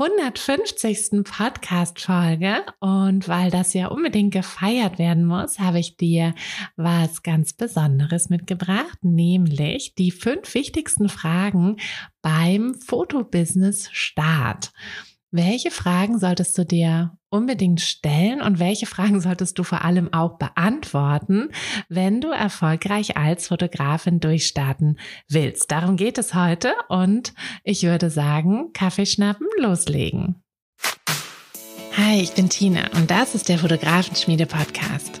[0.00, 1.24] 150.
[1.24, 2.64] Podcast-Folge.
[2.78, 6.34] Und weil das ja unbedingt gefeiert werden muss, habe ich dir
[6.76, 11.76] was ganz Besonderes mitgebracht, nämlich die fünf wichtigsten Fragen
[12.22, 14.72] beim Fotobusiness-Start.
[15.32, 20.36] Welche Fragen solltest du dir unbedingt stellen und welche Fragen solltest du vor allem auch
[20.36, 21.48] beantworten,
[21.88, 25.70] wenn du erfolgreich als Fotografin durchstarten willst?
[25.70, 27.32] Darum geht es heute und
[27.64, 30.42] ich würde sagen, Kaffee schnappen, loslegen.
[31.96, 35.20] Hi, ich bin Tina und das ist der Fotografenschmiede Podcast.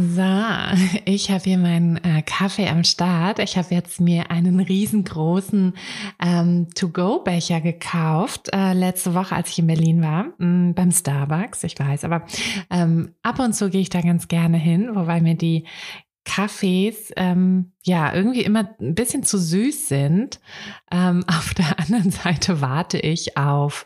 [0.00, 0.22] So,
[1.06, 3.40] ich habe hier meinen äh, Kaffee am Start.
[3.40, 5.74] Ich habe jetzt mir einen riesengroßen
[6.24, 11.64] ähm, To-Go-Becher gekauft, äh, letzte Woche, als ich in Berlin war, mh, mm, beim Starbucks,
[11.64, 12.22] ich weiß, aber
[12.70, 15.66] ähm, ab und zu gehe ich da ganz gerne hin, wobei mir die
[16.28, 20.40] Kaffees ähm, ja irgendwie immer ein bisschen zu süß sind.
[20.92, 23.84] Ähm, auf der anderen Seite warte ich auf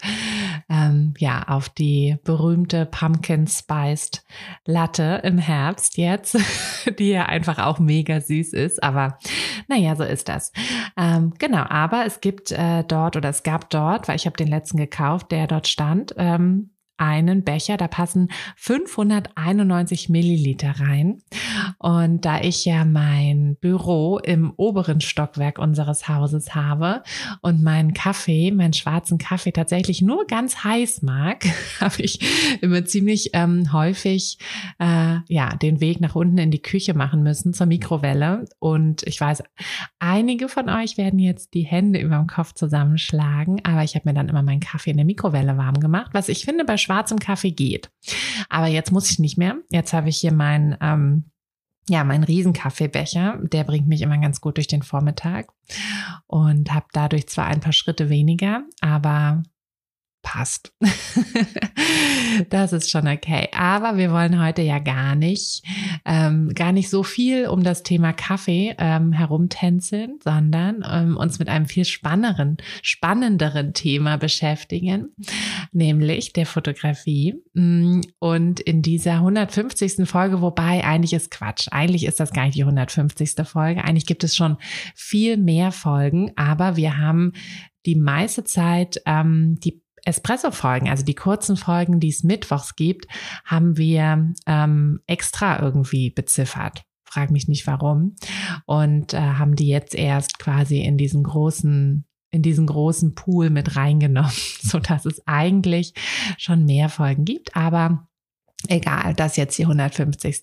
[0.69, 4.25] ähm, ja auf die berühmte Pumpkin Spiced
[4.67, 6.37] Latte im Herbst jetzt,
[6.99, 8.83] die ja einfach auch mega süß ist.
[8.83, 9.19] Aber
[9.69, 10.53] naja, so ist das.
[10.97, 14.49] Ähm, genau, aber es gibt äh, dort oder es gab dort, weil ich habe den
[14.49, 16.72] letzten gekauft, der dort stand, ähm,
[17.03, 21.19] einen Becher, da passen 591 Milliliter rein.
[21.79, 27.03] Und da ich ja mein Büro im oberen Stockwerk unseres Hauses habe
[27.41, 31.45] und meinen Kaffee, meinen schwarzen Kaffee tatsächlich nur ganz heiß mag,
[31.81, 32.21] habe ich
[32.63, 34.39] immer ziemlich ähm, häufig
[34.79, 38.45] äh, ja den Weg nach unten in die Küche machen müssen zur Mikrowelle.
[38.61, 39.43] Und ich weiß,
[39.99, 44.15] einige von euch werden jetzt die Hände über dem Kopf zusammenschlagen, aber ich habe mir
[44.15, 47.53] dann immer meinen Kaffee in der Mikrowelle warm gemacht, was ich finde bei schwarzem Kaffee
[47.53, 47.91] geht.
[48.49, 49.57] Aber jetzt muss ich nicht mehr.
[49.71, 51.25] Jetzt habe ich hier meinen ähm,
[51.89, 55.49] ja, mein Riesenkaffeebecher, der bringt mich immer ganz gut durch den Vormittag
[56.29, 59.43] und habe dadurch zwar ein paar Schritte weniger, aber
[60.23, 60.73] passt.
[62.51, 63.49] das ist schon okay.
[63.53, 65.63] Aber wir wollen heute ja gar nicht,
[66.05, 71.49] ähm, gar nicht so viel um das Thema Kaffee ähm, herumtänzeln, sondern ähm, uns mit
[71.49, 75.15] einem viel spannenderen, spannenderen Thema beschäftigen,
[75.73, 77.35] nämlich der Fotografie.
[77.55, 80.09] Mm, und in dieser 150.
[80.09, 83.35] Folge, wobei eigentlich ist Quatsch, eigentlich ist das gar nicht die 150.
[83.45, 84.57] Folge, eigentlich gibt es schon
[84.95, 87.33] viel mehr Folgen, aber wir haben
[87.87, 93.07] die meiste Zeit ähm, die Espresso-Folgen, also die kurzen Folgen, die es mittwochs gibt,
[93.45, 96.83] haben wir ähm, extra irgendwie beziffert.
[97.05, 98.17] Frag mich nicht warum.
[98.67, 102.05] Und äh, haben die jetzt erst quasi in diesen großen
[102.35, 104.33] in diesen großen Pool mit reingenommen,
[104.63, 105.93] so dass es eigentlich
[106.39, 108.09] schon mehr Folgen gibt, aber
[108.69, 110.41] Egal, das ist jetzt die 150.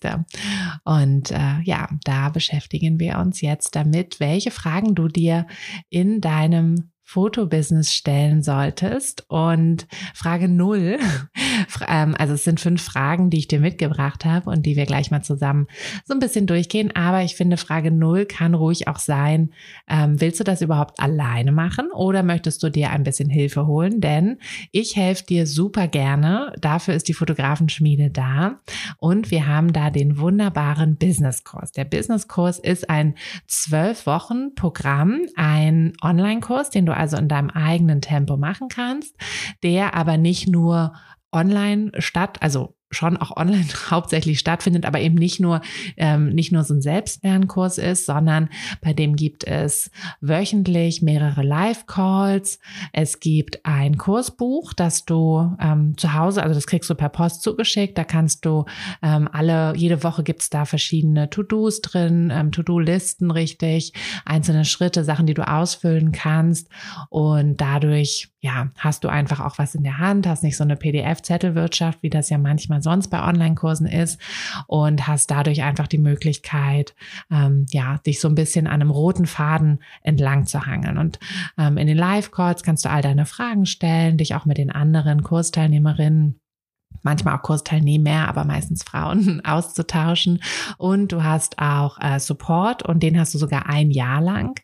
[0.84, 5.46] Und äh, ja, da beschäftigen wir uns jetzt damit, welche Fragen du dir
[5.88, 9.24] in deinem Fotobusiness stellen solltest.
[9.28, 10.96] Und Frage null,
[11.88, 15.10] ähm, also es sind fünf Fragen, die ich dir mitgebracht habe und die wir gleich
[15.10, 15.66] mal zusammen
[16.04, 16.94] so ein bisschen durchgehen.
[16.94, 19.50] Aber ich finde, Frage null kann ruhig auch sein,
[19.88, 24.00] ähm, willst du das überhaupt alleine machen oder möchtest du dir ein bisschen Hilfe holen?
[24.00, 24.36] Denn
[24.70, 26.52] ich helfe dir super gerne.
[26.60, 28.60] Dafür ist die Fotografenschmiede da.
[28.98, 31.72] Und wir haben da den wunderbaren Businesskurs.
[31.72, 33.16] Der Businesskurs ist ein
[33.48, 39.16] zwölf Wochen Programm, ein Online-Kurs, den du also in deinem eigenen Tempo machen kannst,
[39.62, 40.94] der aber nicht nur
[41.32, 45.60] online statt, also schon auch online hauptsächlich stattfindet, aber eben nicht nur
[45.96, 48.48] ähm, nicht nur so ein Selbstlernkurs ist, sondern
[48.80, 49.90] bei dem gibt es
[50.20, 52.58] wöchentlich mehrere Live-Calls.
[52.92, 57.42] Es gibt ein Kursbuch, das du ähm, zu Hause, also das kriegst du per Post
[57.42, 57.96] zugeschickt.
[57.96, 58.64] Da kannst du
[59.02, 63.92] ähm, alle jede Woche gibt's da verschiedene To-Dos drin, ähm, To-Do-Listen richtig,
[64.24, 66.68] einzelne Schritte, Sachen, die du ausfüllen kannst
[67.08, 70.76] und dadurch ja hast du einfach auch was in der Hand, hast nicht so eine
[70.76, 74.18] PDF-Zettelwirtschaft, wie das ja manchmal man sonst bei Online-Kursen ist
[74.66, 76.94] und hast dadurch einfach die Möglichkeit,
[77.30, 80.96] ähm, ja, dich so ein bisschen an einem roten Faden entlang zu hangeln.
[80.96, 81.18] Und
[81.58, 85.22] ähm, in den Live-Calls kannst du all deine Fragen stellen, dich auch mit den anderen
[85.22, 86.40] Kursteilnehmerinnen
[87.02, 90.42] manchmal auch Kursteilnehmer, aber meistens Frauen auszutauschen.
[90.78, 94.60] Und du hast auch äh, Support und den hast du sogar ein Jahr lang.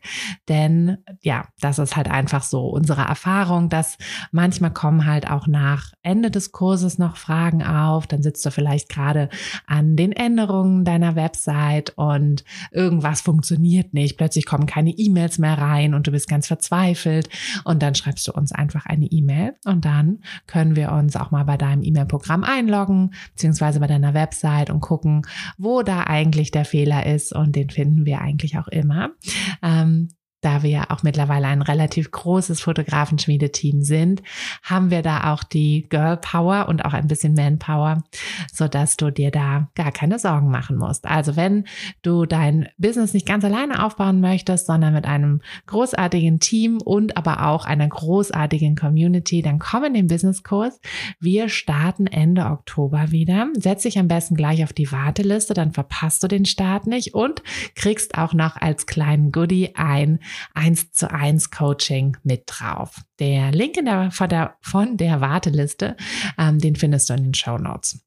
[0.47, 3.97] Denn ja, das ist halt einfach so unsere Erfahrung, dass
[4.31, 8.07] manchmal kommen halt auch nach Ende des Kurses noch Fragen auf.
[8.07, 9.29] Dann sitzt du vielleicht gerade
[9.65, 14.17] an den Änderungen deiner Website und irgendwas funktioniert nicht.
[14.17, 17.29] Plötzlich kommen keine E-Mails mehr rein und du bist ganz verzweifelt.
[17.63, 21.43] Und dann schreibst du uns einfach eine E-Mail und dann können wir uns auch mal
[21.43, 25.21] bei deinem E-Mail-Programm Programm einloggen, beziehungsweise bei deiner Website und gucken,
[25.57, 27.31] wo da eigentlich der Fehler ist.
[27.31, 29.11] Und den finden wir eigentlich auch immer.
[29.61, 30.09] Ähm,
[30.41, 34.21] da wir ja auch mittlerweile ein relativ großes Fotografenschmiedeteam sind,
[34.61, 38.03] haben wir da auch die Girl Power und auch ein bisschen Manpower,
[38.53, 41.05] so dass du dir da gar keine Sorgen machen musst.
[41.07, 41.65] Also wenn
[42.03, 47.47] du dein Business nicht ganz alleine aufbauen möchtest, sondern mit einem großartigen Team und aber
[47.47, 50.79] auch einer großartigen Community, dann komm in den Businesskurs.
[51.19, 53.47] Wir starten Ende Oktober wieder.
[53.57, 57.41] Setz dich am besten gleich auf die Warteliste, dann verpasst du den Start nicht und
[57.75, 60.19] kriegst auch noch als kleinen Goodie ein
[60.53, 63.01] 1 zu 1 Coaching mit drauf.
[63.19, 65.95] Der Link in der, von, der, von der Warteliste,
[66.37, 68.01] ähm, den findest du in den Show Notes.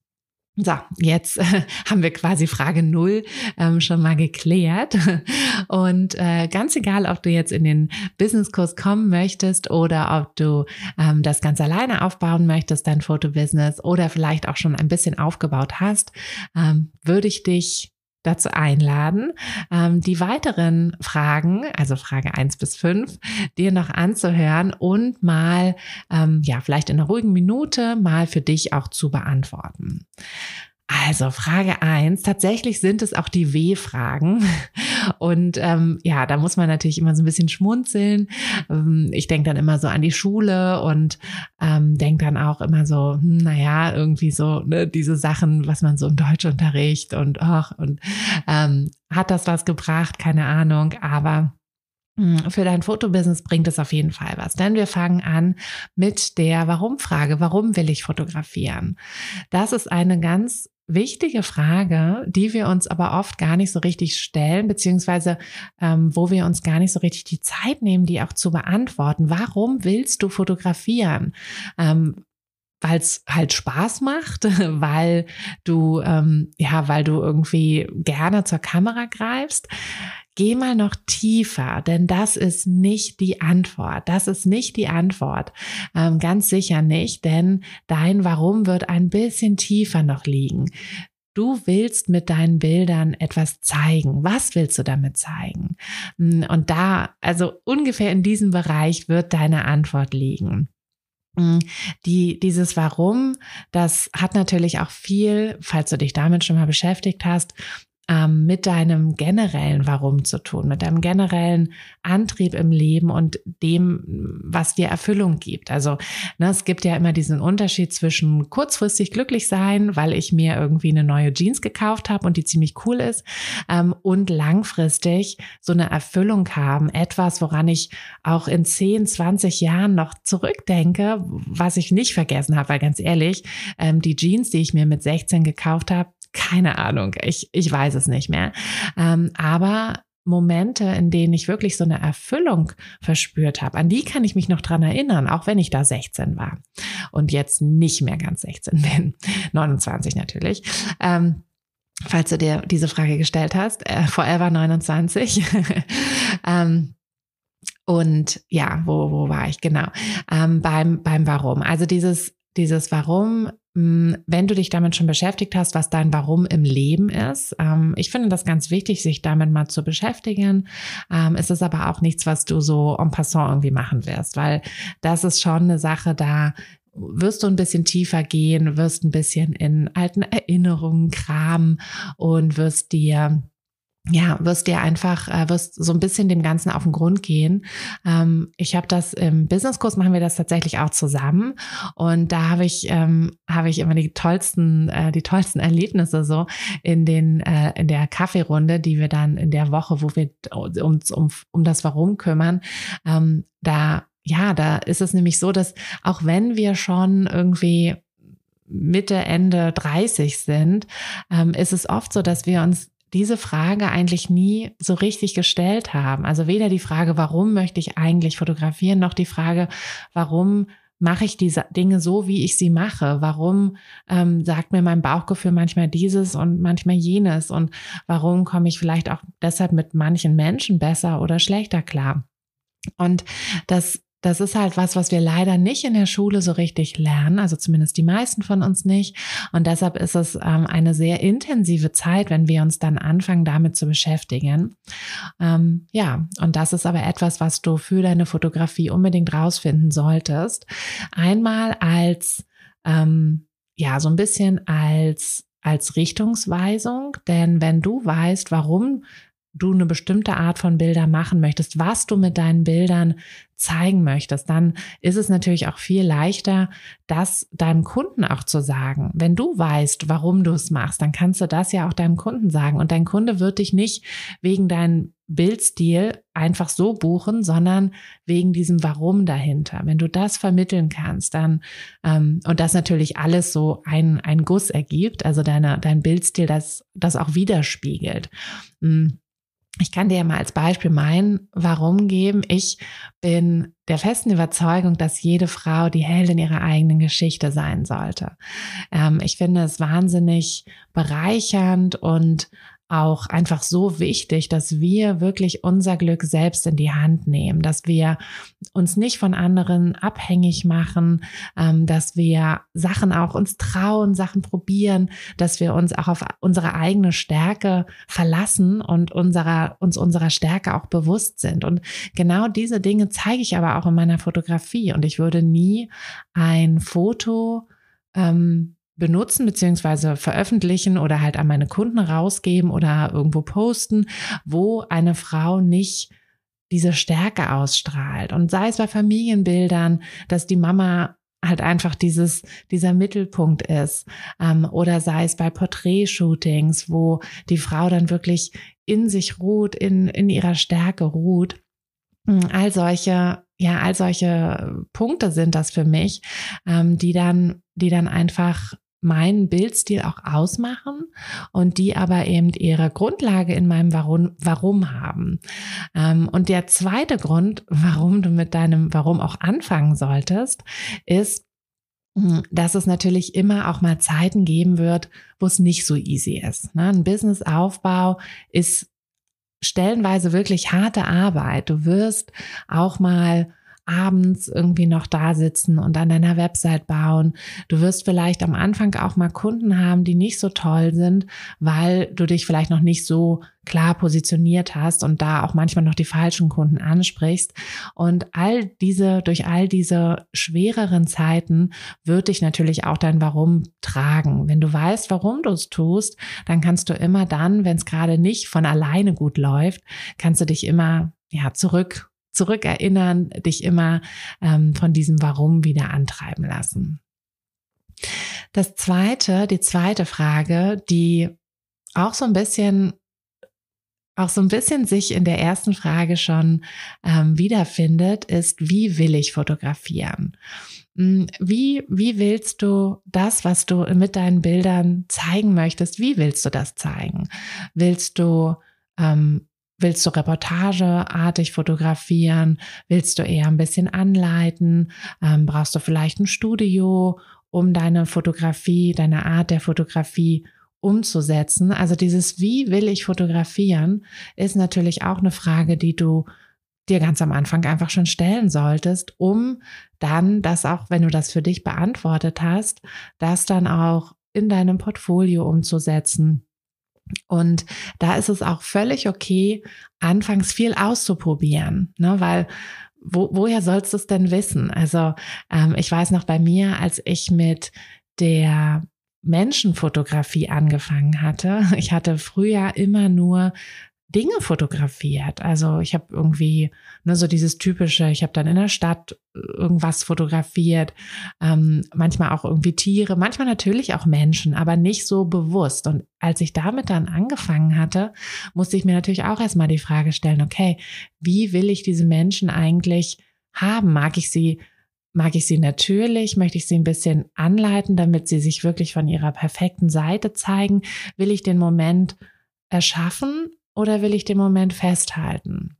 [0.56, 3.24] So, jetzt äh, haben wir quasi Frage null
[3.56, 4.96] ähm, schon mal geklärt.
[5.68, 10.64] Und äh, ganz egal, ob du jetzt in den Businesskurs kommen möchtest oder ob du
[10.98, 15.80] ähm, das ganz alleine aufbauen möchtest, dein Fotobusiness oder vielleicht auch schon ein bisschen aufgebaut
[15.80, 16.12] hast,
[16.56, 19.32] ähm, würde ich dich dazu einladen,
[19.70, 23.18] ähm, die weiteren Fragen, also Frage eins bis fünf,
[23.58, 25.76] dir noch anzuhören und mal,
[26.10, 30.06] ähm, ja, vielleicht in einer ruhigen Minute mal für dich auch zu beantworten.
[30.92, 32.22] Also Frage eins.
[32.22, 34.42] Tatsächlich sind es auch die W-Fragen.
[35.18, 38.28] Und ähm, ja, da muss man natürlich immer so ein bisschen schmunzeln.
[38.68, 41.18] Ähm, ich denke dann immer so an die Schule und
[41.60, 45.96] ähm, denke dann auch immer so, hm, naja, irgendwie so ne, diese Sachen, was man
[45.96, 48.00] so im Deutschunterricht und ach, und
[48.46, 50.18] ähm, hat das was gebracht?
[50.18, 51.54] Keine Ahnung, aber
[52.18, 55.54] hm, für dein Fotobusiness bringt es auf jeden Fall was, denn wir fangen an
[55.96, 57.40] mit der Warum-Frage.
[57.40, 58.98] Warum will ich fotografieren?
[59.50, 64.16] Das ist eine ganz wichtige Frage, die wir uns aber oft gar nicht so richtig
[64.18, 65.38] stellen, beziehungsweise
[65.80, 69.30] ähm, wo wir uns gar nicht so richtig die Zeit nehmen, die auch zu beantworten.
[69.30, 71.34] Warum willst du fotografieren?
[71.78, 72.24] Ähm,
[72.80, 74.44] weil es halt Spaß macht,
[74.80, 75.26] weil
[75.64, 79.68] du ähm, ja, weil du irgendwie gerne zur Kamera greifst.
[80.36, 84.08] Geh mal noch tiefer, denn das ist nicht die Antwort.
[84.08, 85.52] Das ist nicht die Antwort.
[85.94, 90.66] Ähm, ganz sicher nicht, denn dein Warum wird ein bisschen tiefer noch liegen.
[91.34, 94.24] Du willst mit deinen Bildern etwas zeigen.
[94.24, 95.76] Was willst du damit zeigen?
[96.18, 100.68] Hm, und da, also ungefähr in diesem Bereich wird deine Antwort liegen.
[101.38, 101.60] Hm,
[102.04, 103.36] die, dieses Warum,
[103.70, 107.54] das hat natürlich auch viel, falls du dich damit schon mal beschäftigt hast,
[108.10, 114.40] ähm, mit deinem generellen Warum zu tun, mit deinem generellen Antrieb im Leben und dem,
[114.42, 115.70] was dir Erfüllung gibt.
[115.70, 115.96] Also
[116.38, 120.90] ne, es gibt ja immer diesen Unterschied zwischen kurzfristig glücklich sein, weil ich mir irgendwie
[120.90, 123.24] eine neue Jeans gekauft habe und die ziemlich cool ist,
[123.68, 127.90] ähm, und langfristig so eine Erfüllung haben, etwas, woran ich
[128.24, 133.44] auch in 10, 20 Jahren noch zurückdenke, was ich nicht vergessen habe, weil ganz ehrlich,
[133.78, 137.94] ähm, die Jeans, die ich mir mit 16 gekauft habe, keine Ahnung, ich, ich weiß
[137.94, 138.52] es nicht mehr.
[138.96, 144.24] Ähm, aber Momente, in denen ich wirklich so eine Erfüllung verspürt habe, an die kann
[144.24, 146.58] ich mich noch dran erinnern, auch wenn ich da 16 war
[147.10, 149.14] und jetzt nicht mehr ganz 16 bin,
[149.52, 150.62] 29 natürlich.
[151.00, 151.42] Ähm,
[152.06, 155.44] falls du dir diese Frage gestellt hast, äh, forever 29.
[156.46, 156.94] ähm,
[157.84, 159.60] und ja, wo, wo war ich?
[159.60, 159.86] Genau.
[160.30, 161.62] Ähm, beim, beim Warum.
[161.62, 166.64] Also dieses, dieses Warum wenn du dich damit schon beschäftigt hast, was dein Warum im
[166.64, 167.54] Leben ist.
[167.60, 170.66] Ähm, ich finde das ganz wichtig, sich damit mal zu beschäftigen.
[171.10, 174.62] Ähm, es ist aber auch nichts, was du so en passant irgendwie machen wirst, weil
[175.02, 176.54] das ist schon eine Sache, da
[176.94, 181.80] wirst du ein bisschen tiefer gehen, wirst ein bisschen in alten Erinnerungen kramen
[182.16, 183.42] und wirst dir
[184.12, 187.64] ja, wirst dir einfach, äh, wirst so ein bisschen dem Ganzen auf den Grund gehen.
[188.04, 191.54] Ähm, ich habe das im Businesskurs machen wir das tatsächlich auch zusammen
[191.94, 196.46] und da habe ich ähm, habe ich immer die tollsten äh, die tollsten Erlebnisse so
[196.82, 200.30] in den äh, in der Kaffeerunde, die wir dann in der Woche, wo wir
[200.82, 202.60] uns um um das Warum kümmern,
[203.06, 207.96] ähm, da ja, da ist es nämlich so, dass auch wenn wir schon irgendwie
[208.66, 210.86] Mitte, Ende 30 sind,
[211.56, 216.24] ist es oft so, dass wir uns diese Frage eigentlich nie so richtig gestellt haben.
[216.24, 219.68] Also weder die Frage, warum möchte ich eigentlich fotografieren, noch die Frage,
[220.12, 220.66] warum
[221.00, 223.20] mache ich diese Dinge so, wie ich sie mache?
[223.20, 223.76] Warum
[224.08, 227.50] ähm, sagt mir mein Bauchgefühl manchmal dieses und manchmal jenes?
[227.50, 227.70] Und
[228.06, 232.24] warum komme ich vielleicht auch deshalb mit manchen Menschen besser oder schlechter klar?
[232.96, 233.24] Und
[233.66, 237.38] das das ist halt was, was wir leider nicht in der Schule so richtig lernen,
[237.38, 239.16] also zumindest die meisten von uns nicht.
[239.52, 243.76] Und deshalb ist es ähm, eine sehr intensive Zeit, wenn wir uns dann anfangen, damit
[243.76, 244.76] zu beschäftigen.
[245.38, 250.66] Ähm, ja, und das ist aber etwas, was du für deine Fotografie unbedingt rausfinden solltest.
[251.12, 252.44] Einmal als,
[252.84, 253.46] ähm,
[253.76, 259.04] ja, so ein bisschen als als Richtungsweisung, denn wenn du weißt, warum
[259.52, 263.16] du eine bestimmte Art von Bilder machen möchtest, was du mit deinen Bildern
[263.60, 266.70] zeigen möchtest, dann ist es natürlich auch viel leichter,
[267.06, 269.10] das deinem Kunden auch zu sagen.
[269.12, 272.48] Wenn du weißt, warum du es machst, dann kannst du das ja auch deinem Kunden
[272.48, 272.78] sagen.
[272.78, 274.04] Und dein Kunde wird dich nicht
[274.40, 277.92] wegen deinem Bildstil einfach so buchen, sondern
[278.24, 279.82] wegen diesem Warum dahinter.
[279.84, 281.62] Wenn du das vermitteln kannst, dann
[282.02, 286.84] ähm, und das natürlich alles so ein, ein Guss ergibt, also deine, dein Bildstil das,
[286.94, 288.30] das auch widerspiegelt.
[288.80, 289.18] Mhm
[289.78, 292.42] ich kann dir ja mal als Beispiel mein Warum geben.
[292.48, 292.78] Ich
[293.20, 298.36] bin der festen Überzeugung, dass jede Frau die Heldin ihrer eigenen Geschichte sein sollte.
[298.90, 302.50] Ähm, ich finde es wahnsinnig bereichernd und
[302.90, 307.84] auch einfach so wichtig, dass wir wirklich unser Glück selbst in die Hand nehmen, dass
[307.84, 308.18] wir
[308.72, 311.24] uns nicht von anderen abhängig machen,
[311.56, 316.74] ähm, dass wir Sachen auch uns trauen, Sachen probieren, dass wir uns auch auf unsere
[316.74, 321.64] eigene Stärke verlassen und unserer, uns unserer Stärke auch bewusst sind.
[321.64, 321.80] Und
[322.14, 324.92] genau diese Dinge zeige ich aber auch in meiner Fotografie.
[324.92, 325.90] Und ich würde nie
[326.32, 327.68] ein Foto
[328.14, 334.06] ähm, benutzen beziehungsweise veröffentlichen oder halt an meine Kunden rausgeben oder irgendwo posten,
[334.44, 336.12] wo eine Frau nicht
[336.70, 338.32] diese Stärke ausstrahlt.
[338.32, 344.06] Und sei es bei Familienbildern, dass die Mama halt einfach dieses, dieser Mittelpunkt ist.
[344.38, 348.52] Ähm, oder sei es bei Porträtshootings, wo die Frau dann wirklich
[348.86, 351.60] in sich ruht, in, in ihrer Stärke ruht.
[352.26, 356.22] Hm, all solche, ja, all solche Punkte sind das für mich,
[356.66, 361.04] ähm, die dann, die dann einfach meinen Bildstil auch ausmachen
[361.52, 365.40] und die aber eben ihre Grundlage in meinem Warum, Warum haben.
[365.94, 370.62] Ähm, und der zweite Grund, warum du mit deinem Warum auch anfangen solltest,
[371.06, 371.46] ist,
[372.16, 376.42] hm, dass es natürlich immer auch mal Zeiten geben wird, wo es nicht so easy
[376.46, 376.74] ist.
[376.74, 376.88] Ne?
[376.88, 378.18] Ein Businessaufbau
[378.50, 378.90] ist
[379.62, 381.70] stellenweise wirklich harte Arbeit.
[381.70, 382.32] Du wirst
[382.68, 383.54] auch mal
[383.90, 387.34] abends irgendwie noch da sitzen und an deiner Website bauen.
[387.68, 391.26] Du wirst vielleicht am Anfang auch mal Kunden haben, die nicht so toll sind,
[391.58, 395.94] weil du dich vielleicht noch nicht so klar positioniert hast und da auch manchmal noch
[395.94, 397.52] die falschen Kunden ansprichst.
[397.94, 401.70] Und all diese, durch all diese schwereren Zeiten
[402.04, 404.48] wird dich natürlich auch dein Warum tragen.
[404.48, 406.16] Wenn du weißt, warum du es tust,
[406.46, 409.82] dann kannst du immer dann, wenn es gerade nicht von alleine gut läuft,
[410.16, 414.00] kannst du dich immer ja, zurück zurückerinnern, dich immer
[414.40, 417.00] ähm, von diesem Warum wieder antreiben lassen.
[418.52, 421.28] Das zweite, die zweite Frage, die
[421.94, 422.94] auch so ein bisschen
[424.16, 426.64] auch so ein bisschen sich in der ersten Frage schon
[427.02, 430.36] ähm, wiederfindet, ist, wie will ich fotografieren?
[430.96, 436.44] Hm, wie, wie willst du das, was du mit deinen Bildern zeigen möchtest, wie willst
[436.44, 437.28] du das zeigen?
[437.74, 438.56] Willst du
[438.98, 439.48] ähm,
[439.80, 442.58] Willst du reportageartig fotografieren?
[442.88, 444.92] Willst du eher ein bisschen anleiten?
[445.22, 447.18] Ähm, brauchst du vielleicht ein Studio,
[447.50, 450.46] um deine Fotografie, deine Art der Fotografie
[450.80, 451.72] umzusetzen?
[451.72, 454.04] Also dieses Wie will ich fotografieren
[454.36, 456.26] ist natürlich auch eine Frage, die du
[456.90, 459.62] dir ganz am Anfang einfach schon stellen solltest, um
[459.98, 462.82] dann das auch, wenn du das für dich beantwortet hast,
[463.18, 466.44] das dann auch in deinem Portfolio umzusetzen
[467.26, 467.64] und
[467.98, 469.62] da ist es auch völlig okay,
[469.98, 472.20] anfangs viel auszuprobieren, ne?
[472.20, 472.46] weil
[473.02, 474.70] wo, woher sollst du es denn wissen?
[474.70, 475.14] Also
[475.50, 477.72] ähm, ich weiß noch bei mir, als ich mit
[478.18, 478.82] der
[479.22, 481.66] Menschenfotografie angefangen hatte.
[481.76, 483.52] Ich hatte früher immer nur
[484.14, 485.40] Dinge fotografiert.
[485.40, 486.72] Also ich habe irgendwie
[487.04, 490.92] nur so dieses typische, ich habe dann in der Stadt irgendwas fotografiert,
[491.40, 495.86] ähm, manchmal auch irgendwie Tiere, manchmal natürlich auch Menschen, aber nicht so bewusst.
[495.86, 498.12] Und als ich damit dann angefangen hatte,
[498.52, 500.76] musste ich mir natürlich auch erstmal die Frage stellen, okay,
[501.20, 503.18] wie will ich diese Menschen eigentlich
[503.52, 503.92] haben?
[503.92, 504.60] Mag ich sie
[505.12, 506.36] Mag ich sie natürlich?
[506.36, 510.82] Möchte ich sie ein bisschen anleiten, damit sie sich wirklich von ihrer perfekten Seite zeigen?
[511.16, 512.16] Will ich den Moment
[512.68, 515.76] erschaffen oder will ich den Moment festhalten?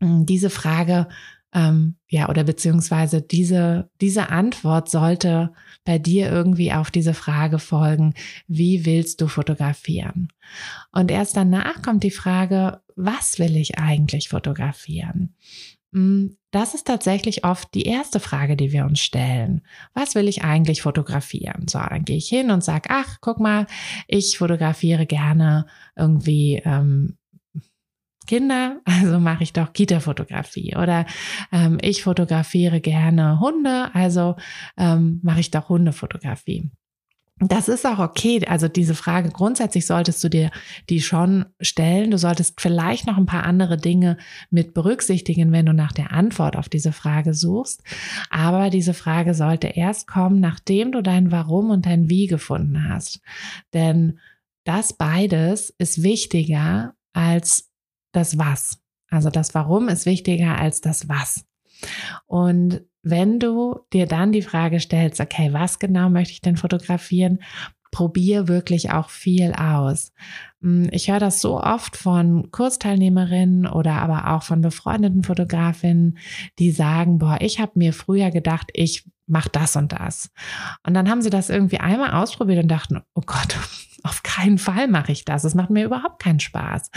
[0.00, 1.08] Hm, diese Frage,
[1.52, 5.52] ähm, ja, oder beziehungsweise diese, diese Antwort sollte
[5.84, 8.14] bei dir irgendwie auf diese Frage folgen,
[8.46, 10.28] wie willst du fotografieren?
[10.92, 15.34] Und erst danach kommt die Frage, was will ich eigentlich fotografieren?
[15.92, 19.62] Hm, das ist tatsächlich oft die erste Frage, die wir uns stellen.
[19.92, 21.66] Was will ich eigentlich fotografieren?
[21.68, 23.66] So, dann gehe ich hin und sage, ach, guck mal,
[24.06, 25.66] ich fotografiere gerne
[25.96, 27.16] irgendwie ähm,
[28.30, 30.76] Kinder, also mache ich doch Kita-Fotografie.
[30.76, 31.04] Oder
[31.50, 34.36] ähm, ich fotografiere gerne Hunde, also
[34.78, 36.70] ähm, mache ich doch Hundefotografie.
[37.40, 38.46] Das ist auch okay.
[38.46, 40.52] Also diese Frage grundsätzlich solltest du dir
[40.90, 42.12] die schon stellen.
[42.12, 44.16] Du solltest vielleicht noch ein paar andere Dinge
[44.48, 47.82] mit berücksichtigen, wenn du nach der Antwort auf diese Frage suchst.
[48.30, 53.22] Aber diese Frage sollte erst kommen, nachdem du dein Warum und dein Wie gefunden hast.
[53.74, 54.20] Denn
[54.62, 57.69] das beides ist wichtiger als
[58.12, 58.80] das Was.
[59.08, 61.44] Also das Warum ist wichtiger als das Was.
[62.26, 67.40] Und wenn du dir dann die Frage stellst, okay, was genau möchte ich denn fotografieren,
[67.90, 70.12] probier wirklich auch viel aus.
[70.62, 76.18] Hm, ich höre das so oft von Kursteilnehmerinnen oder aber auch von befreundeten Fotografinnen,
[76.58, 80.30] die sagen, boah, ich habe mir früher gedacht, ich mache das und das.
[80.84, 83.56] Und dann haben sie das irgendwie einmal ausprobiert und dachten, oh Gott,
[84.02, 85.44] auf keinen Fall mache ich das.
[85.44, 86.90] Es macht mir überhaupt keinen Spaß.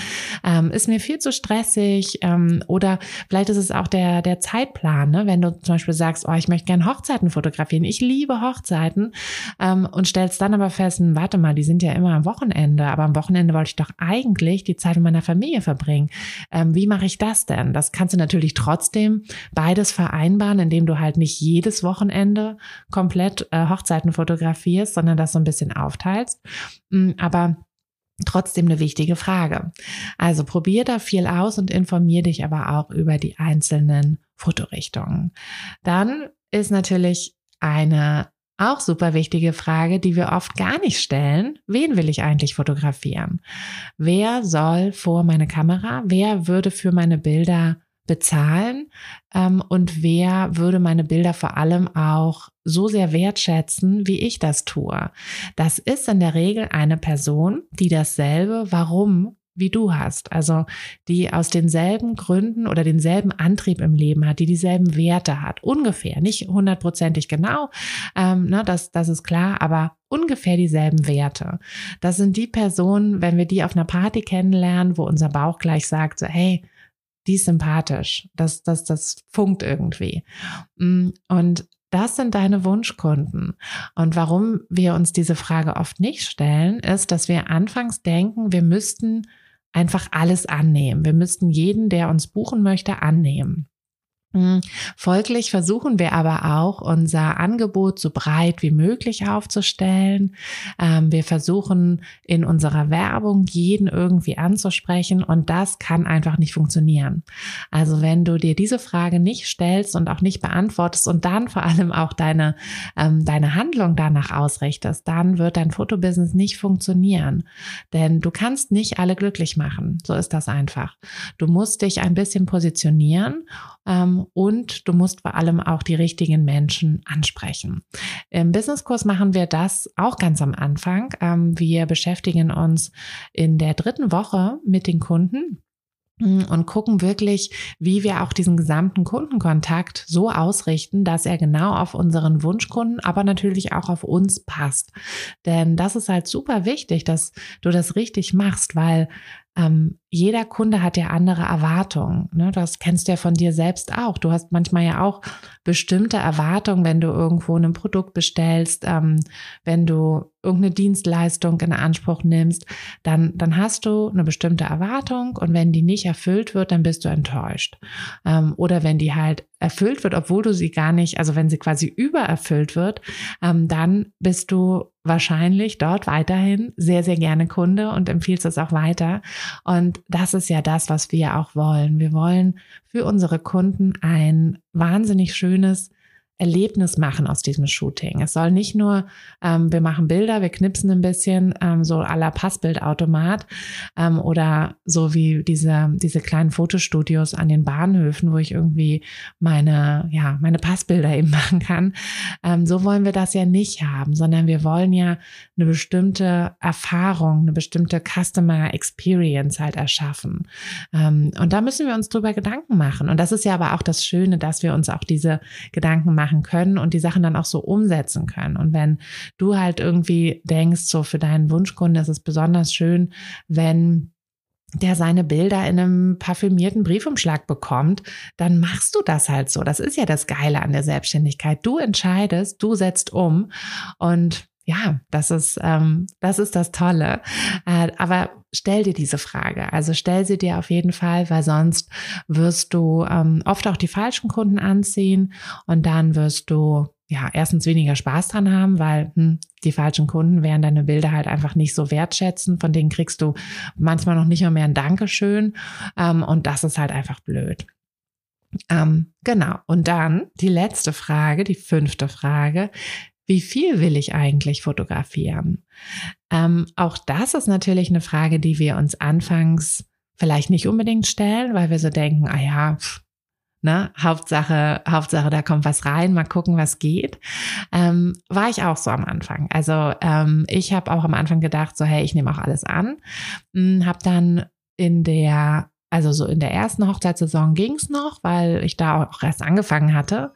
[0.43, 2.19] Ähm, ist mir viel zu stressig.
[2.21, 5.25] Ähm, oder vielleicht ist es auch der, der Zeitplan, ne?
[5.25, 7.83] wenn du zum Beispiel sagst, oh, ich möchte gerne Hochzeiten fotografieren.
[7.83, 9.13] Ich liebe Hochzeiten
[9.59, 12.85] ähm, und stellst dann aber fest, hm, warte mal, die sind ja immer am Wochenende,
[12.85, 16.09] aber am Wochenende wollte ich doch eigentlich die Zeit mit meiner Familie verbringen.
[16.51, 17.73] Ähm, wie mache ich das denn?
[17.73, 22.57] Das kannst du natürlich trotzdem beides vereinbaren, indem du halt nicht jedes Wochenende
[22.91, 26.41] komplett äh, Hochzeiten fotografierst, sondern das so ein bisschen aufteilst.
[26.93, 27.57] Mm, aber
[28.25, 29.71] trotzdem eine wichtige Frage.
[30.17, 35.33] Also probier da viel aus und informier dich aber auch über die einzelnen Fotorichtungen.
[35.83, 41.57] Dann ist natürlich eine auch super wichtige Frage, die wir oft gar nicht stellen.
[41.65, 43.41] Wen will ich eigentlich fotografieren?
[43.97, 46.03] Wer soll vor meine Kamera?
[46.05, 47.77] Wer würde für meine Bilder
[48.07, 48.89] bezahlen.
[49.33, 54.65] Ähm, und wer würde meine Bilder vor allem auch so sehr wertschätzen, wie ich das
[54.65, 55.11] tue.
[55.55, 60.65] Das ist in der Regel eine Person, die dasselbe Warum wie du hast, also
[61.07, 66.21] die aus denselben Gründen oder denselben Antrieb im Leben hat, die dieselben Werte hat, ungefähr,
[66.21, 67.69] nicht hundertprozentig genau,
[68.15, 71.59] ähm, ne, das, das ist klar, aber ungefähr dieselben Werte.
[72.01, 75.87] Das sind die Personen, wenn wir die auf einer Party kennenlernen, wo unser Bauch gleich
[75.87, 76.63] sagt, so, hey,
[77.27, 78.29] die ist sympathisch.
[78.35, 80.23] Das, das, das funkt irgendwie.
[80.75, 83.53] Mm, und das sind deine Wunschkunden.
[83.95, 88.63] Und warum wir uns diese Frage oft nicht stellen, ist, dass wir anfangs denken, wir
[88.63, 89.27] müssten
[89.73, 91.05] einfach alles annehmen.
[91.05, 93.67] Wir müssten jeden, der uns buchen möchte, annehmen.
[94.33, 94.61] Mhm.
[94.97, 100.35] Folglich versuchen wir aber auch, unser Angebot so breit wie möglich aufzustellen.
[100.79, 107.23] Ähm, wir versuchen in unserer Werbung jeden irgendwie anzusprechen und das kann einfach nicht funktionieren.
[107.69, 111.63] Also wenn du dir diese Frage nicht stellst und auch nicht beantwortest und dann vor
[111.63, 112.55] allem auch deine,
[112.97, 117.43] ähm, deine Handlung danach ausrichtest, dann wird dein Fotobusiness nicht funktionieren.
[117.93, 119.99] Denn du kannst nicht alle glücklich machen.
[120.03, 120.97] So ist das einfach.
[121.37, 123.43] Du musst dich ein bisschen positionieren
[123.85, 127.83] und du musst vor allem auch die richtigen Menschen ansprechen.
[128.29, 131.13] Im Businesskurs machen wir das auch ganz am Anfang.
[131.19, 132.91] Ähm, wir beschäftigen uns
[133.33, 135.61] in der dritten Woche mit den Kunden
[136.19, 141.75] mm, und gucken wirklich, wie wir auch diesen gesamten Kundenkontakt so ausrichten, dass er genau
[141.75, 144.93] auf unseren Wunschkunden, aber natürlich auch auf uns passt.
[145.45, 149.09] Denn das ist halt super wichtig, dass du das richtig machst, weil
[149.55, 152.29] ähm, jeder Kunde hat ja andere Erwartungen.
[152.33, 152.51] Ne?
[152.51, 154.17] Das kennst du ja von dir selbst auch.
[154.17, 155.21] Du hast manchmal ja auch
[155.63, 159.19] bestimmte Erwartungen, wenn du irgendwo ein Produkt bestellst, ähm,
[159.63, 162.65] wenn du irgendeine Dienstleistung in Anspruch nimmst,
[163.01, 167.05] dann, dann hast du eine bestimmte Erwartung und wenn die nicht erfüllt wird, dann bist
[167.05, 167.77] du enttäuscht.
[168.25, 171.57] Ähm, oder wenn die halt erfüllt wird, obwohl du sie gar nicht, also wenn sie
[171.57, 173.01] quasi übererfüllt wird,
[173.41, 178.71] ähm, dann bist du wahrscheinlich dort weiterhin sehr, sehr gerne Kunde und empfiehlst es auch
[178.71, 179.21] weiter.
[179.63, 181.99] Und das ist ja das, was wir auch wollen.
[181.99, 185.89] Wir wollen für unsere Kunden ein wahnsinnig schönes
[186.43, 188.21] Erlebnis machen aus diesem Shooting.
[188.21, 189.05] Es soll nicht nur,
[189.41, 193.47] ähm, wir machen Bilder, wir knipsen ein bisschen, ähm, so à la Passbildautomat
[193.95, 199.05] ähm, oder so wie diese, diese kleinen Fotostudios an den Bahnhöfen, wo ich irgendwie
[199.39, 201.93] meine, ja, meine Passbilder eben machen kann.
[202.43, 205.19] Ähm, so wollen wir das ja nicht haben, sondern wir wollen ja
[205.57, 210.49] eine bestimmte Erfahrung, eine bestimmte Customer Experience halt erschaffen.
[210.91, 213.07] Ähm, und da müssen wir uns drüber Gedanken machen.
[213.07, 215.39] Und das ist ja aber auch das Schöne, dass wir uns auch diese
[215.71, 218.57] Gedanken machen machen können und die Sachen dann auch so umsetzen können.
[218.57, 218.99] Und wenn
[219.37, 223.13] du halt irgendwie denkst, so für deinen Wunschkunden ist es besonders schön,
[223.47, 224.11] wenn
[224.81, 228.01] der seine Bilder in einem parfümierten Briefumschlag bekommt,
[228.37, 229.61] dann machst du das halt so.
[229.61, 231.59] Das ist ja das Geile an der Selbstständigkeit.
[231.63, 233.51] Du entscheidest, du setzt um
[233.99, 237.21] und ja, das ist, ähm, das ist das Tolle.
[237.65, 239.73] Äh, aber stell dir diese Frage.
[239.73, 241.89] Also stell sie dir auf jeden Fall, weil sonst
[242.27, 245.33] wirst du ähm, oft auch die falschen Kunden anziehen
[245.65, 250.43] und dann wirst du ja erstens weniger Spaß dran haben, weil hm, die falschen Kunden
[250.43, 252.59] werden deine Bilder halt einfach nicht so wertschätzen.
[252.59, 253.33] Von denen kriegst du
[253.75, 255.55] manchmal noch nicht mal mehr ein Dankeschön.
[255.97, 257.67] Ähm, und das ist halt einfach blöd.
[258.69, 259.57] Ähm, genau.
[259.65, 262.69] Und dann die letzte Frage, die fünfte Frage
[263.33, 265.63] wie viel will ich eigentlich fotografieren?
[266.29, 269.85] Ähm, auch das ist natürlich eine Frage, die wir uns anfangs
[270.17, 273.01] vielleicht nicht unbedingt stellen, weil wir so denken, ah ja, pff,
[273.63, 277.17] ne, Hauptsache, Hauptsache, da kommt was rein, mal gucken, was geht.
[277.71, 279.47] Ähm, war ich auch so am Anfang.
[279.51, 282.97] Also ähm, ich habe auch am Anfang gedacht, so hey, ich nehme auch alles an.
[283.55, 284.45] Hm, habe dann
[284.77, 289.21] in der also so in der ersten Hochzeitssaison ging es noch, weil ich da auch
[289.21, 290.33] erst angefangen hatte.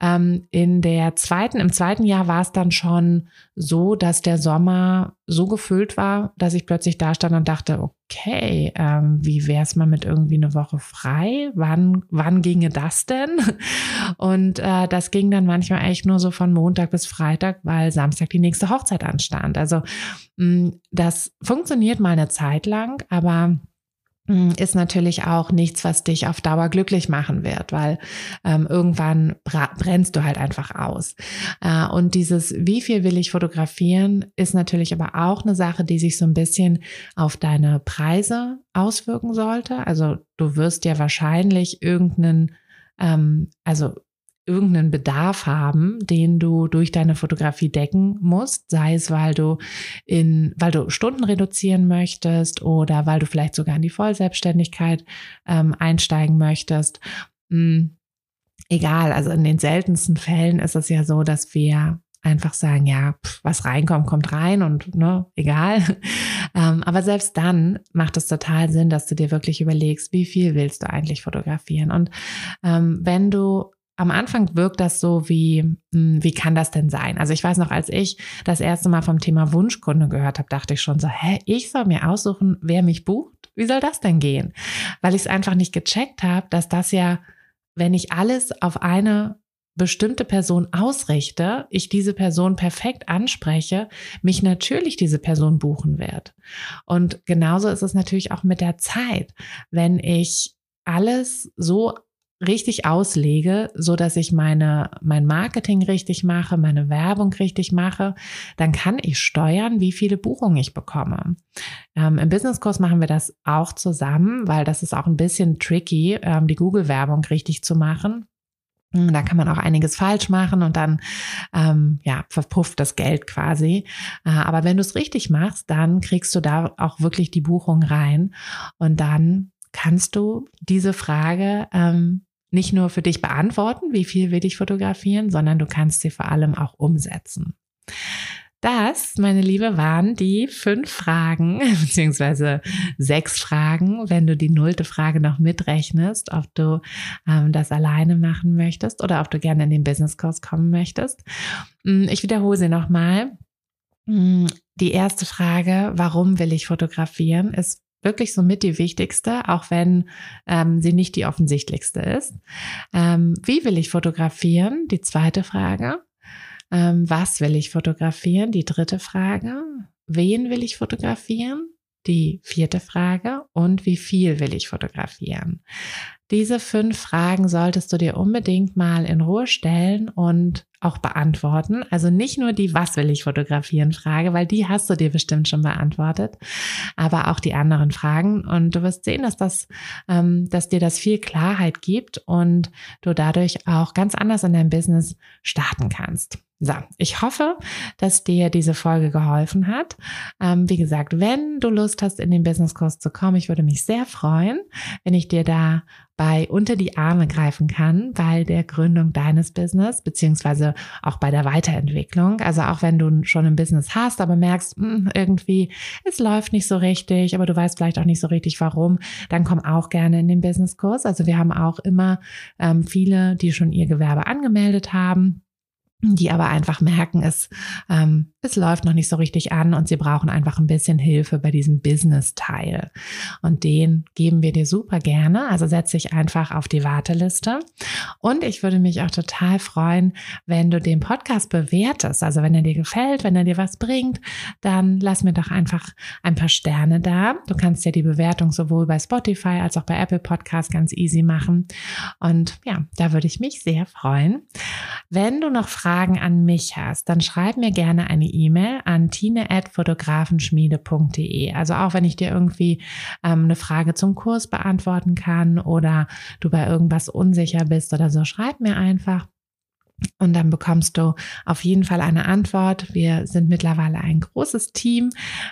[0.00, 3.26] Ähm, in der zweiten, im zweiten Jahr war es dann schon
[3.56, 8.72] so, dass der Sommer so gefüllt war, dass ich plötzlich da stand und dachte, okay,
[8.76, 11.50] ähm, wie wäre es mal mit irgendwie eine Woche frei?
[11.56, 13.30] Wann, wann ginge das denn?
[14.16, 18.30] Und äh, das ging dann manchmal echt nur so von Montag bis Freitag, weil Samstag
[18.30, 19.58] die nächste Hochzeit anstand.
[19.58, 19.82] Also
[20.36, 23.58] mh, das funktioniert mal eine Zeit lang, aber
[24.26, 27.98] ist natürlich auch nichts, was dich auf Dauer glücklich machen wird, weil
[28.42, 31.14] ähm, irgendwann brennst du halt einfach aus.
[31.60, 35.98] Äh, und dieses, wie viel will ich fotografieren, ist natürlich aber auch eine Sache, die
[35.98, 36.82] sich so ein bisschen
[37.16, 39.86] auf deine Preise auswirken sollte.
[39.86, 42.54] Also du wirst ja wahrscheinlich irgendeinen,
[42.98, 43.92] ähm, also
[44.46, 49.58] irgendeinen Bedarf haben, den du durch deine Fotografie decken musst, sei es, weil du
[50.04, 55.04] in, weil du Stunden reduzieren möchtest oder weil du vielleicht sogar in die Vollselbstständigkeit
[55.46, 57.00] ähm, einsteigen möchtest.
[57.50, 57.96] Hm,
[58.68, 63.14] egal, also in den seltensten Fällen ist es ja so, dass wir einfach sagen, ja,
[63.24, 65.80] pff, was reinkommt, kommt rein und ne, egal.
[66.54, 70.54] ähm, aber selbst dann macht es total Sinn, dass du dir wirklich überlegst, wie viel
[70.54, 71.90] willst du eigentlich fotografieren.
[71.90, 72.10] Und
[72.62, 77.18] ähm, wenn du am Anfang wirkt das so wie, hm, wie kann das denn sein?
[77.18, 80.74] Also ich weiß noch, als ich das erste Mal vom Thema Wunschkunde gehört habe, dachte
[80.74, 83.50] ich schon so, hä, ich soll mir aussuchen, wer mich bucht?
[83.54, 84.52] Wie soll das denn gehen?
[85.00, 87.20] Weil ich es einfach nicht gecheckt habe, dass das ja,
[87.76, 89.38] wenn ich alles auf eine
[89.76, 93.88] bestimmte Person ausrichte, ich diese Person perfekt anspreche,
[94.22, 96.34] mich natürlich diese Person buchen wird.
[96.86, 99.34] Und genauso ist es natürlich auch mit der Zeit.
[99.70, 100.54] Wenn ich
[100.84, 101.94] alles so
[102.44, 108.14] richtig auslege, so dass ich meine, mein Marketing richtig mache, meine Werbung richtig mache,
[108.56, 111.36] dann kann ich steuern, wie viele Buchungen ich bekomme.
[111.96, 116.18] Ähm, Im Businesskurs machen wir das auch zusammen, weil das ist auch ein bisschen tricky,
[116.22, 118.26] ähm, die Google-Werbung richtig zu machen.
[118.94, 121.00] Hm, da kann man auch einiges falsch machen und dann
[121.52, 123.84] ähm, ja verpufft das Geld quasi.
[124.24, 127.82] Äh, aber wenn du es richtig machst, dann kriegst du da auch wirklich die Buchung
[127.82, 128.34] rein
[128.78, 132.23] und dann kannst du diese Frage ähm,
[132.54, 136.30] nicht nur für dich beantworten, wie viel will ich fotografieren, sondern du kannst sie vor
[136.30, 137.54] allem auch umsetzen.
[138.64, 142.62] Das, meine Liebe, waren die fünf Fragen, beziehungsweise
[142.96, 146.80] sechs Fragen, wenn du die nullte Frage noch mitrechnest, ob du
[147.28, 151.20] ähm, das alleine machen möchtest oder ob du gerne in den Business-Kurs kommen möchtest.
[151.82, 153.36] Mm, ich wiederhole sie nochmal.
[154.06, 160.08] Mm, die erste Frage, warum will ich fotografieren, ist wirklich somit die wichtigste, auch wenn
[160.46, 162.34] ähm, sie nicht die offensichtlichste ist.
[162.92, 164.86] Ähm, wie will ich fotografieren?
[164.88, 166.00] Die zweite Frage.
[166.70, 168.50] Ähm, was will ich fotografieren?
[168.50, 169.62] Die dritte Frage.
[170.06, 171.68] Wen will ich fotografieren?
[172.06, 173.42] Die vierte Frage.
[173.52, 175.62] Und wie viel will ich fotografieren?
[176.30, 181.84] Diese fünf Fragen solltest du dir unbedingt mal in Ruhe stellen und auch beantworten.
[181.90, 185.48] Also nicht nur die Was will ich fotografieren Frage, weil die hast du dir bestimmt
[185.48, 186.36] schon beantwortet,
[186.96, 188.46] aber auch die anderen Fragen.
[188.46, 189.68] Und du wirst sehen, dass das,
[190.08, 192.70] ähm, dass dir das viel Klarheit gibt und
[193.00, 196.38] du dadurch auch ganz anders in deinem Business starten kannst.
[196.60, 197.58] So, ich hoffe,
[197.98, 199.96] dass dir diese Folge geholfen hat.
[200.40, 203.84] Ähm, wie gesagt, wenn du Lust hast, in den Business-Kurs zu kommen, ich würde mich
[203.84, 204.60] sehr freuen,
[205.02, 205.82] wenn ich dir da
[206.16, 211.44] bei unter die Arme greifen kann bei der Gründung deines Business, beziehungsweise auch bei der
[211.44, 212.40] Weiterentwicklung.
[212.40, 215.72] Also auch wenn du schon ein Business hast, aber merkst, mh, hm, irgendwie,
[216.04, 219.44] es läuft nicht so richtig, aber du weißt vielleicht auch nicht so richtig warum, dann
[219.44, 221.06] komm auch gerne in den Business-Kurs.
[221.06, 222.20] Also wir haben auch immer
[222.58, 225.43] ähm, viele, die schon ihr Gewerbe angemeldet haben
[226.12, 227.48] die aber einfach merken, es,
[227.88, 231.38] ähm, es läuft noch nicht so richtig an und sie brauchen einfach ein bisschen Hilfe
[231.38, 232.90] bei diesem Business-Teil.
[233.40, 235.48] Und den geben wir dir super gerne.
[235.48, 237.60] Also setz dich einfach auf die Warteliste.
[238.20, 240.12] Und ich würde mich auch total freuen,
[240.46, 242.22] wenn du den Podcast bewertest.
[242.22, 244.20] Also wenn er dir gefällt, wenn er dir was bringt,
[244.60, 245.88] dann lass mir doch einfach
[246.22, 247.36] ein paar Sterne da.
[247.46, 251.22] Du kannst ja die Bewertung sowohl bei Spotify als auch bei Apple Podcast ganz easy
[251.22, 251.66] machen.
[252.20, 254.42] Und ja, da würde ich mich sehr freuen.
[255.08, 259.10] Wenn du noch Fragen Fragen an mich hast, dann schreib mir gerne eine E-Mail an
[259.10, 261.52] tine.fotografenschmiede.de.
[261.52, 262.80] Also auch wenn ich dir irgendwie
[263.22, 266.08] ähm, eine Frage zum Kurs beantworten kann oder
[266.40, 269.26] du bei irgendwas unsicher bist oder so, schreib mir einfach.
[270.18, 272.92] Und dann bekommst du auf jeden Fall eine Antwort.
[272.94, 275.10] Wir sind mittlerweile ein großes Team.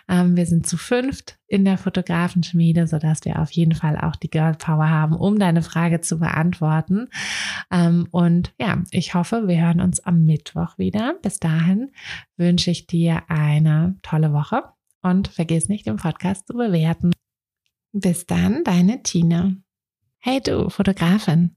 [0.09, 4.31] Ähm, wir sind zu fünft in der Fotografenschmiede, sodass wir auf jeden Fall auch die
[4.31, 7.09] Girl Power haben, um deine Frage zu beantworten.
[7.71, 11.15] Ähm, und ja, ich hoffe, wir hören uns am Mittwoch wieder.
[11.23, 11.93] Bis dahin
[12.37, 14.65] wünsche ich dir eine tolle Woche
[15.03, 17.13] und vergiss nicht, den Podcast zu bewerten.
[17.93, 19.53] Bis dann, deine Tina.
[20.19, 21.57] Hey du, Fotografin.